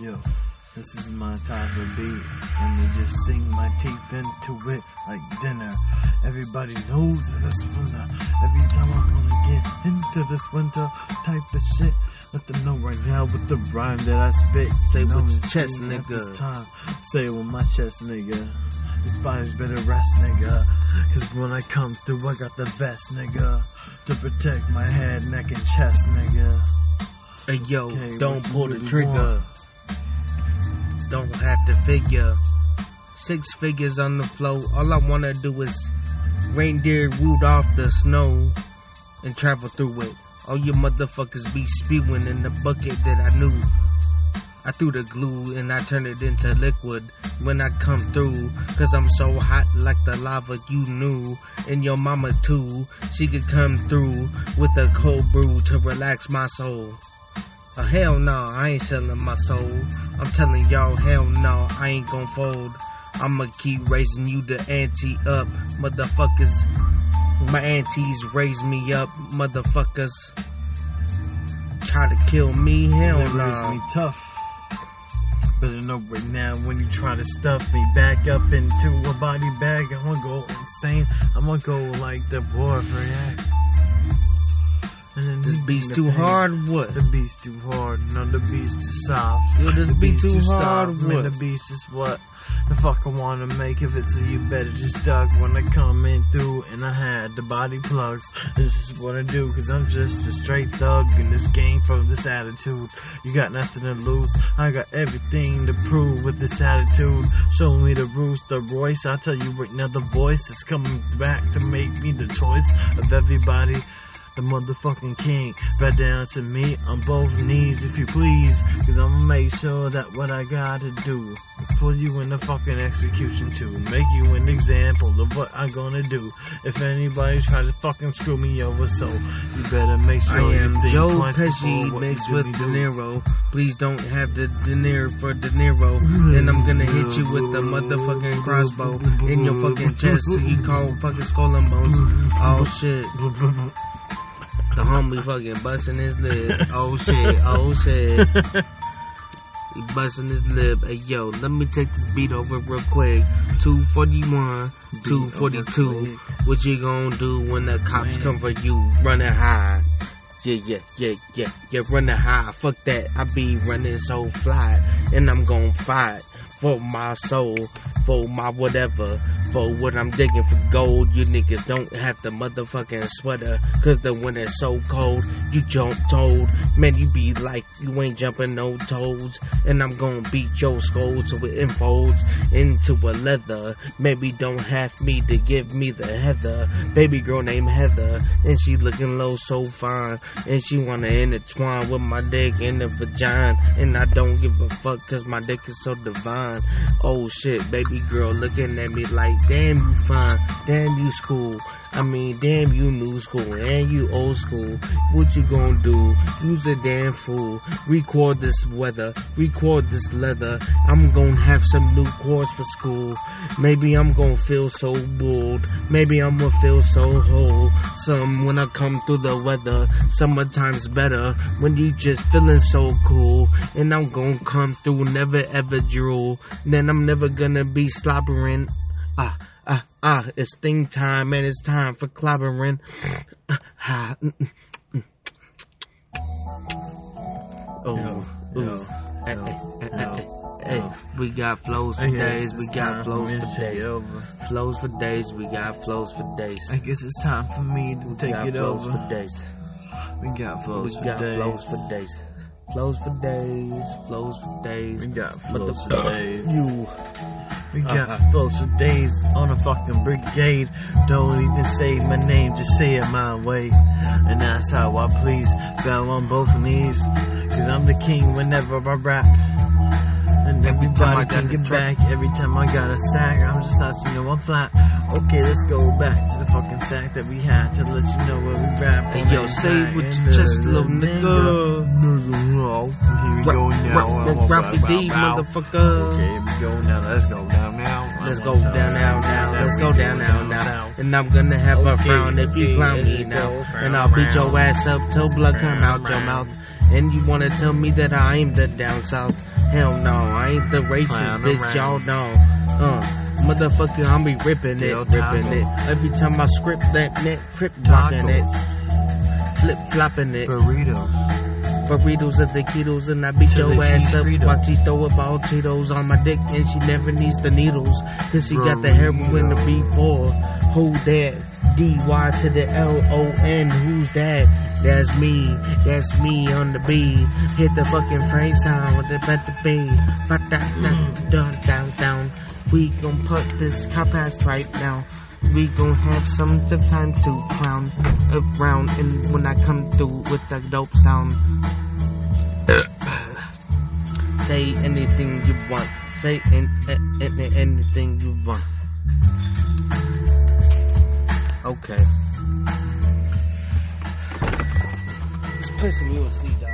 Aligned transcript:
Yo, 0.00 0.16
this 0.74 0.94
is 0.94 1.10
my 1.10 1.36
type 1.46 1.76
of 1.76 1.94
beat, 1.94 2.22
and 2.58 2.80
they 2.80 3.02
just 3.02 3.14
sing 3.26 3.46
my 3.50 3.68
teeth 3.82 4.12
into 4.14 4.70
it 4.70 4.82
like 5.06 5.20
dinner. 5.42 5.74
Everybody 6.24 6.72
knows 6.88 7.20
that 7.30 7.44
it's 7.44 7.62
winter. 7.64 8.08
Every 8.42 8.66
time 8.70 8.90
I 8.90 9.00
wanna 9.12 9.36
get 9.46 9.62
into 9.84 10.26
this 10.30 10.40
winter 10.54 10.90
type 11.26 11.42
of 11.52 11.62
shit, 11.76 11.92
let 12.32 12.46
them 12.46 12.64
know 12.64 12.76
right 12.76 12.98
now 13.04 13.24
with 13.24 13.46
the 13.48 13.56
rhyme 13.74 13.98
that 14.06 14.16
I 14.16 14.30
spit. 14.30 14.72
Say 14.90 15.04
with 15.04 15.30
your 15.30 15.50
chest, 15.50 15.82
nigga. 15.82 16.34
Time. 16.34 16.66
Say 17.12 17.26
it 17.26 17.30
with 17.30 17.44
my 17.44 17.62
chest, 17.76 18.00
nigga. 18.00 18.48
This 19.04 19.18
body's 19.18 19.52
better 19.52 19.80
rest, 19.82 20.14
nigga. 20.16 20.64
Cause 21.12 21.24
when 21.34 21.52
I 21.52 21.60
come 21.60 21.92
through, 22.06 22.26
I 22.26 22.32
got 22.36 22.56
the 22.56 22.64
vest, 22.78 23.12
nigga. 23.12 23.62
To 24.06 24.14
protect 24.14 24.70
my 24.70 24.84
head, 24.84 25.28
neck, 25.28 25.50
and 25.50 25.66
chest, 25.66 26.08
nigga. 26.08 26.62
Hey 27.46 27.56
yo, 27.66 27.90
Okay, 27.90 28.16
don't 28.16 28.42
pull 28.52 28.68
the 28.68 28.76
really 28.76 28.88
trigger. 28.88 29.42
Don't 31.10 31.34
have 31.34 31.66
to 31.66 31.72
figure. 31.84 32.36
Six 33.16 33.52
figures 33.54 33.98
on 33.98 34.18
the 34.18 34.24
flow. 34.24 34.62
All 34.74 34.92
I 34.92 34.98
wanna 34.98 35.34
do 35.34 35.62
is 35.62 35.90
reindeer 36.54 37.08
root 37.08 37.42
off 37.42 37.66
the 37.74 37.90
snow 37.90 38.52
and 39.24 39.36
travel 39.36 39.68
through 39.68 40.02
it. 40.02 40.14
All 40.46 40.56
you 40.56 40.72
motherfuckers 40.72 41.52
be 41.52 41.66
spewing 41.66 42.28
in 42.28 42.44
the 42.44 42.50
bucket 42.62 42.96
that 43.04 43.32
I 43.32 43.36
knew. 43.36 43.60
I 44.64 44.70
threw 44.70 44.92
the 44.92 45.02
glue 45.02 45.56
and 45.56 45.72
I 45.72 45.80
turned 45.80 46.06
it 46.06 46.22
into 46.22 46.54
liquid 46.54 47.02
when 47.42 47.60
I 47.60 47.70
come 47.80 48.12
through. 48.12 48.50
Cause 48.78 48.94
I'm 48.94 49.08
so 49.08 49.32
hot 49.40 49.66
like 49.74 49.96
the 50.04 50.16
lava 50.16 50.58
you 50.68 50.86
knew. 50.86 51.36
And 51.66 51.82
your 51.82 51.96
mama 51.96 52.32
too. 52.42 52.86
She 53.14 53.26
could 53.26 53.48
come 53.48 53.76
through 53.88 54.28
with 54.56 54.70
a 54.76 54.88
cold 54.94 55.24
brew 55.32 55.60
to 55.62 55.78
relax 55.78 56.28
my 56.28 56.46
soul. 56.46 56.94
Oh, 57.76 57.82
hell 57.82 58.18
no, 58.18 58.32
I 58.32 58.70
ain't 58.70 58.82
selling 58.82 59.22
my 59.22 59.36
soul. 59.36 59.70
I'm 60.18 60.30
telling 60.32 60.64
y'all, 60.68 60.96
hell 60.96 61.24
no, 61.24 61.66
I 61.70 61.90
ain't 61.90 62.10
gon' 62.10 62.26
fold. 62.28 62.72
I'ma 63.14 63.46
keep 63.58 63.88
raising 63.88 64.26
you 64.26 64.42
the 64.42 64.58
ante 64.68 65.16
up, 65.26 65.46
motherfuckers. 65.78 66.50
My 67.50 67.60
aunties 67.60 68.24
raise 68.34 68.62
me 68.64 68.92
up, 68.92 69.08
motherfuckers. 69.32 70.10
Try 71.86 72.08
to 72.08 72.30
kill 72.30 72.52
me, 72.52 72.90
hell 72.90 73.18
They 73.18 73.24
raise 73.24 73.62
no. 73.62 73.70
me 73.70 73.80
tough. 73.94 74.26
Better 75.60 75.80
know 75.82 75.98
right 76.08 76.24
now 76.24 76.56
when 76.56 76.80
you 76.80 76.86
try 76.88 77.14
to 77.14 77.24
stuff 77.24 77.62
me 77.72 77.84
back 77.94 78.26
up 78.28 78.52
into 78.52 79.08
a 79.08 79.14
body 79.14 79.48
bag, 79.60 79.92
I'm 79.92 80.04
gonna 80.04 80.22
go 80.22 80.44
insane. 80.48 81.06
I'm 81.36 81.46
gonna 81.46 81.58
go 81.58 81.78
like 82.00 82.28
the 82.30 82.40
boy 82.40 82.80
for 82.80 82.96
then 82.96 83.59
This 85.42 85.56
the- 85.56 85.62
beat's 85.66 85.88
too 85.88 86.10
hard, 86.10 86.68
what? 86.68 86.94
The 86.94 87.02
beat's 87.02 87.34
too 87.42 87.58
hard. 87.60 88.00
No, 88.12 88.24
the 88.24 88.38
beat's 88.38 88.74
too 88.74 88.92
soft. 89.06 89.60
Yo, 89.60 89.70
this 89.70 89.88
the 89.88 89.94
beat 89.94 90.18
too 90.20 90.40
soft. 90.40 90.62
hard, 90.64 91.02
Man, 91.02 91.14
what? 91.16 91.24
the 91.24 91.30
beat's 91.38 91.68
just 91.68 91.92
what 91.92 92.20
the 92.68 92.74
fuck 92.76 93.06
I 93.06 93.10
wanna 93.10 93.46
make 93.46 93.82
of 93.82 93.96
it. 93.96 94.08
So 94.08 94.20
you 94.20 94.38
better 94.38 94.70
just 94.72 95.04
duck 95.04 95.28
when 95.40 95.56
I 95.56 95.62
come 95.62 96.04
in 96.06 96.24
through. 96.32 96.64
And 96.72 96.84
I 96.84 96.92
had 96.92 97.36
the 97.36 97.42
body 97.42 97.78
plugs. 97.80 98.24
This 98.56 98.74
is 98.90 98.98
what 98.98 99.16
I 99.16 99.22
do, 99.22 99.52
cause 99.52 99.68
I'm 99.70 99.88
just 99.88 100.26
a 100.26 100.32
straight 100.32 100.68
thug 100.70 101.06
in 101.18 101.30
this 101.30 101.46
game 101.48 101.80
from 101.82 102.08
this 102.08 102.26
attitude. 102.26 102.88
You 103.24 103.34
got 103.34 103.52
nothing 103.52 103.82
to 103.82 103.94
lose. 103.94 104.32
I 104.58 104.70
got 104.70 104.92
everything 104.92 105.66
to 105.66 105.74
prove 105.74 106.24
with 106.24 106.38
this 106.38 106.60
attitude. 106.60 107.26
Show 107.56 107.74
me 107.76 107.94
the 107.94 108.06
rooster 108.06 108.60
Royce. 108.60 109.04
I 109.06 109.16
tell 109.16 109.34
you 109.36 109.50
right 109.50 109.72
now, 109.72 109.88
the 109.88 110.00
voice 110.00 110.48
is 110.50 110.62
coming 110.62 111.02
back 111.18 111.50
to 111.52 111.60
make 111.60 111.92
me 112.00 112.12
the 112.12 112.26
choice 112.28 112.68
of 112.98 113.12
everybody 113.12 113.82
the 114.36 114.42
motherfucking 114.42 115.18
king. 115.18 115.54
Bow 115.78 115.90
down 115.90 116.26
to 116.28 116.42
me 116.42 116.76
on 116.86 117.00
both 117.00 117.42
knees 117.42 117.82
if 117.82 117.98
you 117.98 118.06
please. 118.06 118.62
Cause 118.86 118.98
I'ma 118.98 119.18
make 119.24 119.54
sure 119.54 119.90
that 119.90 120.16
what 120.16 120.30
I 120.30 120.44
gotta 120.44 120.90
do 121.04 121.36
is 121.60 121.68
put 121.78 121.96
you 121.96 122.20
in 122.20 122.30
the 122.30 122.38
fucking 122.38 122.78
execution 122.78 123.50
too. 123.50 123.70
Make 123.90 124.06
you 124.14 124.34
an 124.34 124.48
example 124.48 125.20
of 125.20 125.36
what 125.36 125.50
I'm 125.54 125.70
gonna 125.70 126.02
do. 126.02 126.32
If 126.64 126.80
anybody 126.80 127.40
tries 127.40 127.66
to 127.66 127.72
fucking 127.74 128.12
screw 128.12 128.36
me 128.36 128.62
over, 128.62 128.88
so 128.88 129.06
you 129.08 129.62
better 129.64 129.98
make 129.98 130.22
sure 130.22 130.40
I 130.40 130.56
am 130.56 130.74
you 130.74 130.82
think 130.82 130.92
Joe 130.92 131.08
Pesci 131.08 132.00
mixed 132.00 132.30
with 132.30 132.46
De. 132.52 132.70
Niro. 132.70 133.22
Please 133.52 133.76
don't 133.76 133.98
have 133.98 134.34
the 134.34 134.46
De 134.46 134.74
Niro 134.74 135.10
for 135.20 135.32
De 135.34 135.48
Niro. 135.50 136.00
Then 136.32 136.48
I'm 136.48 136.66
gonna 136.66 136.84
hit 136.84 137.16
you 137.18 137.30
with 137.32 137.52
the 137.52 137.60
motherfucking 137.60 138.42
crossbow 138.42 138.98
in 139.26 139.44
your 139.44 139.60
fucking 139.60 139.96
chest 139.96 140.24
so 140.24 140.36
you 140.36 140.62
call 140.62 140.94
fucking 140.96 141.24
skull 141.24 141.54
and 141.56 141.70
bones. 141.70 141.96
Oh 142.42 142.64
shit. 142.80 143.06
The 144.76 144.82
homie 144.82 145.22
fucking 145.22 145.62
busting 145.62 145.96
his 145.96 146.18
lip. 146.20 146.60
Oh 146.72 146.96
shit, 146.96 147.40
oh 147.44 147.74
shit. 147.74 148.28
He 149.74 149.82
busting 149.94 150.28
his 150.28 150.46
lip. 150.48 150.84
Hey 150.84 150.94
yo, 150.94 151.28
let 151.28 151.50
me 151.50 151.66
take 151.66 151.92
this 151.92 152.10
beat 152.12 152.32
over 152.32 152.58
real 152.58 152.80
quick. 152.90 153.22
241, 153.62 154.72
242. 155.04 156.18
What 156.44 156.64
you 156.64 156.80
gonna 156.80 157.16
do 157.16 157.40
when 157.50 157.66
the 157.66 157.78
cops 157.80 158.16
come 158.18 158.38
for 158.38 158.50
you 158.50 158.76
running 159.02 159.28
high? 159.28 159.82
Yeah, 160.44 160.54
yeah, 160.66 160.78
yeah, 160.96 161.14
yeah, 161.34 161.52
yeah, 161.70 161.82
running 161.90 162.16
high. 162.16 162.50
Fuck 162.52 162.82
that. 162.84 163.08
I 163.16 163.24
be 163.24 163.56
running 163.58 163.98
so 163.98 164.26
fly. 164.30 164.80
And 165.12 165.28
I'm 165.28 165.44
gonna 165.44 165.72
fight 165.72 166.22
for 166.60 166.78
my 166.78 167.14
soul, 167.14 167.56
for 168.04 168.28
my 168.28 168.50
whatever, 168.50 169.20
for 169.52 169.72
what 169.74 169.96
I'm 169.96 170.10
digging 170.10 170.44
for 170.44 170.60
gold. 170.70 171.10
You 171.12 171.24
niggas 171.24 171.66
don't 171.66 171.90
have 171.94 172.20
the 172.22 172.28
motherfucking 172.28 173.08
sweater, 173.08 173.58
cause 173.82 173.98
the 174.00 174.12
winter's 174.12 174.58
so 174.60 174.80
cold. 174.88 175.24
You 175.52 175.62
jump 175.62 175.98
told, 176.10 176.48
man, 176.76 176.96
you 176.96 177.08
be 177.08 177.32
like, 177.34 177.64
you 177.80 178.00
ain't 178.02 178.18
jumping 178.18 178.54
no 178.54 178.76
toads. 178.76 179.38
And 179.66 179.82
I'm 179.82 179.96
gonna 179.96 180.28
beat 180.30 180.60
your 180.60 180.80
skull 180.80 181.22
so 181.24 181.44
it 181.46 181.58
enfolds 181.58 182.22
into 182.52 182.92
a 182.94 183.12
leather. 183.12 183.74
Maybe 183.98 184.32
don't 184.32 184.58
have 184.58 185.00
me 185.00 185.22
to 185.22 185.36
give 185.38 185.74
me 185.74 185.90
the 185.90 186.06
heather. 186.06 186.68
Baby 186.94 187.20
girl 187.20 187.42
named 187.42 187.70
Heather, 187.70 188.20
and 188.44 188.58
she 188.60 188.76
looking 188.76 189.18
low 189.18 189.36
so 189.36 189.64
fine. 189.64 190.20
And 190.46 190.62
she 190.62 190.78
wanna 190.78 191.08
intertwine 191.08 191.88
with 191.88 192.02
my 192.02 192.20
dick 192.20 192.60
in 192.60 192.78
the 192.78 192.88
vagina. 192.88 193.56
And 193.78 193.96
I 193.96 194.04
don't 194.04 194.36
give 194.36 194.60
a 194.60 194.68
fuck 194.68 195.06
cause 195.08 195.24
my 195.24 195.40
dick 195.40 195.60
is 195.68 195.82
so 195.82 195.94
divine. 195.94 196.49
Oh 197.02 197.28
shit, 197.28 197.70
baby 197.70 198.00
girl 198.10 198.32
looking 198.32 198.78
at 198.78 198.90
me 198.90 199.04
like, 199.06 199.34
damn 199.48 199.76
you 199.76 199.94
fine, 199.94 200.38
damn 200.66 200.98
you 200.98 201.10
school. 201.10 201.58
I 201.92 202.02
mean, 202.02 202.38
damn 202.38 202.72
you 202.72 202.90
new 202.90 203.20
school 203.20 203.52
and 203.52 203.90
you 203.90 204.10
old 204.12 204.36
school. 204.36 204.78
What 205.12 205.34
you 205.34 205.42
gonna 205.42 205.76
do? 205.82 206.14
Use 206.42 206.64
a 206.66 206.76
damn 206.76 207.12
fool. 207.12 207.60
Record 207.88 208.40
this 208.40 208.64
weather, 208.66 209.12
record 209.36 209.90
this 209.90 210.12
leather. 210.12 210.60
I'm 210.88 211.10
gonna 211.10 211.36
have 211.44 211.64
some 211.64 211.94
new 211.94 212.06
course 212.12 212.50
for 212.52 212.62
school. 212.64 213.16
Maybe 213.58 213.94
I'm 213.94 214.12
gonna 214.12 214.36
feel 214.36 214.70
so 214.70 214.94
bold. 215.18 215.66
Maybe 215.90 216.20
I'm 216.20 216.38
gonna 216.38 216.50
feel 216.62 216.80
so 216.80 217.20
whole. 217.20 217.70
Some 217.96 218.44
when 218.44 218.58
I 218.58 218.66
come 218.66 219.00
through 219.02 219.18
the 219.18 219.36
weather. 219.36 219.88
Summertime's 220.10 220.86
better 220.86 221.32
when 221.58 221.76
you 221.76 221.92
just 221.92 222.22
feeling 222.26 222.60
so 222.60 222.94
cool. 223.04 223.48
And 223.74 223.92
I'm 223.92 224.10
gonna 224.10 224.38
come 224.38 224.74
through, 224.74 225.04
never 225.06 225.42
ever 225.52 225.80
drool. 225.80 226.40
Then 226.64 226.88
I'm 226.88 227.04
never 227.04 227.28
gonna 227.28 227.64
be 227.64 227.88
slobbering. 227.88 228.68
Ah, 229.18 229.36
ah, 230.02 230.26
it's 230.36 230.54
thing 230.56 230.86
time 230.86 231.32
and 231.32 231.46
it's 231.46 231.60
time 231.62 231.94
for 231.94 232.08
clobbering. 232.08 232.78
Oh, 237.82 238.28
ooh. 238.58 238.86
Hey, 239.24 239.36
hey, 239.36 239.58
hey, 239.80 240.26
yo, 240.26 240.60
hey, 240.64 240.90
we 241.18 241.30
got 241.30 241.64
flows 241.64 241.96
for 241.96 242.06
days, 242.08 242.54
we 242.54 242.66
got 242.68 243.04
flows 243.04 243.40
for 243.40 243.58
days. 243.58 243.84
Flows 244.48 244.78
for 244.78 244.88
days, 245.00 245.32
we 245.32 245.46
got 245.46 245.82
flows 245.82 246.12
for 246.12 246.34
days. 246.36 246.60
I 246.70 246.76
guess 246.76 247.02
it's 247.02 247.22
time 247.22 247.46
for 247.54 247.62
me 247.62 247.94
to 247.94 248.16
take 248.16 248.34
got 248.34 248.48
it 248.48 248.56
over. 248.56 248.90
for 248.90 249.08
days. 249.08 249.42
We 250.20 250.28
got 250.38 250.64
flows 250.64 250.96
for 250.96 251.04
days. 251.04 251.20
We 251.20 251.26
got 251.26 251.36
flows 251.36 251.64
for 251.64 251.88
days. 251.88 252.18
Flows 252.72 252.98
for 252.98 253.18
days, 253.22 253.84
flows 254.06 254.36
for 254.42 254.60
days. 254.62 255.00
We 255.00 255.06
got 255.08 255.34
flows 255.40 255.82
for 255.84 256.02
days. 256.02 256.46
You. 256.46 256.86
We 257.72 257.80
got 257.82 258.08
Uh-huh. 258.10 258.30
flows 258.32 258.58
for 258.58 258.66
days 258.78 259.12
on 259.36 259.50
a 259.50 259.56
fucking 259.56 260.02
brigade. 260.04 260.68
Don't 261.08 261.40
even 261.40 261.64
say 261.64 261.94
my 262.00 262.16
name, 262.16 262.56
just 262.56 262.76
say 262.78 262.96
it 262.96 263.06
my 263.10 263.36
way. 263.36 263.70
And 263.72 264.40
that's 264.40 264.70
how 264.70 264.96
I 264.96 265.06
please. 265.22 265.48
Bow 265.84 266.08
on 266.10 266.26
both 266.26 266.54
knees. 266.58 267.00
Cause 267.50 267.68
I'm 267.68 267.86
the 267.86 267.94
king 267.94 268.34
whenever 268.34 268.76
I 268.78 268.94
rap. 268.94 269.26
And 269.26 270.64
Every 270.66 270.88
time 270.94 271.12
everybody 271.22 271.26
can 271.26 271.46
get 271.48 271.64
track. 271.66 271.96
back. 271.98 272.10
Every 272.10 272.28
time 272.30 272.56
I 272.58 272.66
got 272.72 272.90
a 272.90 272.96
sack, 272.96 273.38
I'm 273.40 273.62
just 273.62 273.80
letting 273.80 274.06
you 274.14 274.22
know 274.24 274.30
I'm 274.30 274.38
flat. 274.38 274.70
Okay, 275.12 275.42
let's 275.42 275.64
go 275.66 275.90
back 275.98 276.16
to 276.32 276.38
the 276.38 276.46
fucking 276.46 276.80
sack 276.82 277.14
that 277.14 277.26
we 277.26 277.38
had 277.40 277.72
to 277.74 277.84
let 277.84 278.02
you 278.04 278.26
know 278.26 278.40
where 278.46 278.59
rap. 278.90 279.14
Hey, 279.14 279.34
yo, 279.34 279.46
say 279.46 279.94
with 279.94 280.20
your 280.20 280.32
chest, 280.32 280.64
little 280.64 280.84
nigga. 280.84 281.86
Nigga, 282.00 282.80
here 283.20 283.34
we 283.36 283.44
go 283.44 283.68
now. 283.68 284.46
Rap, 284.46 284.50
rap, 284.50 284.72
D, 284.72 285.08
motherfucker. 285.08 286.12
Okay, 286.12 286.26
here 286.26 286.40
we 286.40 286.60
go 286.60 286.80
now. 286.82 286.98
Let's 287.00 287.26
go 287.26 287.46
down 287.48 287.76
now. 287.82 288.26
Let's 288.26 288.40
go 288.40 288.54
down 288.54 288.94
now, 288.94 289.20
now. 289.20 289.52
Let's 289.52 289.78
go 289.78 289.92
down 289.92 290.18
now, 290.18 290.42
now. 290.42 290.92
And 290.98 291.16
I'm 291.16 291.28
gonna 291.28 291.58
have 291.58 291.86
a 291.86 291.96
frown 291.96 292.38
if 292.38 292.56
you 292.56 292.74
clown 292.74 293.00
me 293.00 293.24
now. 293.24 293.50
And 293.74 293.96
I'll 293.96 294.12
beat 294.14 294.34
your 294.34 294.58
ass 294.58 294.86
up 294.86 295.00
till 295.10 295.28
blood 295.30 295.54
come 295.54 295.78
out 295.78 296.00
your 296.02 296.24
mouth. 296.24 296.48
And 296.92 297.12
you 297.12 297.24
wanna 297.24 297.48
tell 297.50 297.72
me 297.72 297.90
that 297.92 298.12
I 298.12 298.36
ain't 298.38 298.56
the 298.56 298.66
down 298.66 299.04
south? 299.04 299.40
Hell 299.70 299.96
no, 299.98 300.10
I 300.10 300.50
ain't 300.50 300.70
the 300.72 300.78
racist 300.78 301.40
bitch, 301.44 301.74
y'all 301.74 302.00
know. 302.00 302.32
Uh, 302.84 303.00
motherfucker, 303.42 304.04
I'm 304.06 304.24
be 304.24 304.34
ripping 304.34 304.82
it, 304.82 304.94
ripping 304.94 305.52
it. 305.52 305.66
Every 305.88 306.10
time 306.10 306.40
I 306.40 306.46
script 306.46 306.82
that 306.92 307.22
net, 307.22 307.38
crip 307.54 307.72
rocking 307.86 308.28
it, 308.28 308.44
flip 309.60 309.78
flopping 309.92 310.34
it. 310.34 310.48
Burritos. 310.48 311.48
Burritos 311.88 312.38
and 312.38 312.50
taquitos, 312.50 313.08
and 313.08 313.26
I 313.26 313.32
beat 313.32 313.54
your 313.56 313.72
ass 313.84 314.14
up 314.14 314.24
while 314.24 314.62
she 314.64 314.76
throw 314.76 315.04
about 315.06 315.42
Cheetos 315.42 315.90
on 315.90 316.06
my 316.06 316.22
dick, 316.22 316.38
and 316.38 316.66
she 316.68 316.78
never 316.80 317.10
needs 317.10 317.40
the 317.42 317.50
needles, 317.50 318.00
cause 318.30 318.46
she 318.46 318.54
got 318.54 318.80
the 318.80 318.92
heroin 318.92 319.50
to 319.54 319.66
be 319.66 319.82
for. 319.94 320.30
Who 320.72 320.92
that? 320.92 321.34
D 321.76 321.96
Y 322.06 322.30
to 322.42 322.50
the 322.50 322.68
L 322.68 322.96
O 323.12 323.22
N. 323.42 323.70
Who's 323.70 324.12
that? 324.12 324.46
That's 324.82 325.16
me. 325.18 325.46
That's 325.84 326.20
me 326.20 326.52
on 326.52 326.72
the 326.72 326.78
B. 326.80 327.16
Hit 327.56 327.74
the 327.74 327.84
fucking 327.84 328.28
frame 328.30 328.54
sound 328.56 328.96
with 328.96 329.08
the 329.08 329.18
better 329.26 329.56
B. 329.64 329.90
Fuck 330.26 330.48
that, 330.50 330.72
that's 330.80 331.30
down, 331.30 331.60
down, 331.66 331.96
down. 331.96 332.32
We 332.72 332.90
gon' 333.02 333.26
put 333.26 333.44
this 333.58 333.86
cop 333.86 334.14
ass 334.14 334.44
right 334.44 334.70
now. 334.74 335.04
We 335.54 335.66
gon' 335.68 335.94
have 335.94 336.28
some 336.28 336.64
tough 336.68 336.86
time 336.88 337.12
to 337.12 337.44
clown 337.50 337.90
around, 338.58 338.88
and 338.90 339.32
when 339.32 339.46
I 339.46 339.54
come 339.64 339.90
through 339.92 340.22
with 340.30 340.48
the 340.48 340.60
dope 340.70 340.94
sound, 340.96 341.32
say 344.46 344.72
anything 344.84 345.44
you 345.44 345.54
want. 345.68 345.88
Say 346.20 346.40
in, 346.52 346.68
in, 346.88 347.40
in- 347.40 347.56
anything 347.56 348.20
you 348.20 348.36
want. 348.46 348.62
Okay. 351.64 352.04
Let's 355.56 355.70
play 355.78 355.90
some 355.90 356.10
UFC, 356.14 356.60
dog. 356.60 356.69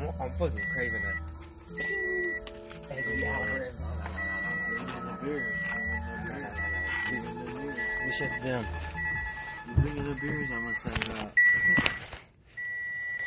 I'm, 0.00 0.08
I'm 0.20 0.30
fucking 0.32 0.60
craving 0.72 1.02
hour. 3.26 3.70
We 8.04 8.12
shut 8.12 8.30
it 8.32 8.42
down. 8.42 8.66
You 9.68 9.74
bring 9.74 9.94
the 9.96 10.14
beers, 10.14 10.50
I'm 10.52 10.62
gonna 10.62 10.74
set 10.74 10.98
it 10.98 11.18
up. 11.20 11.99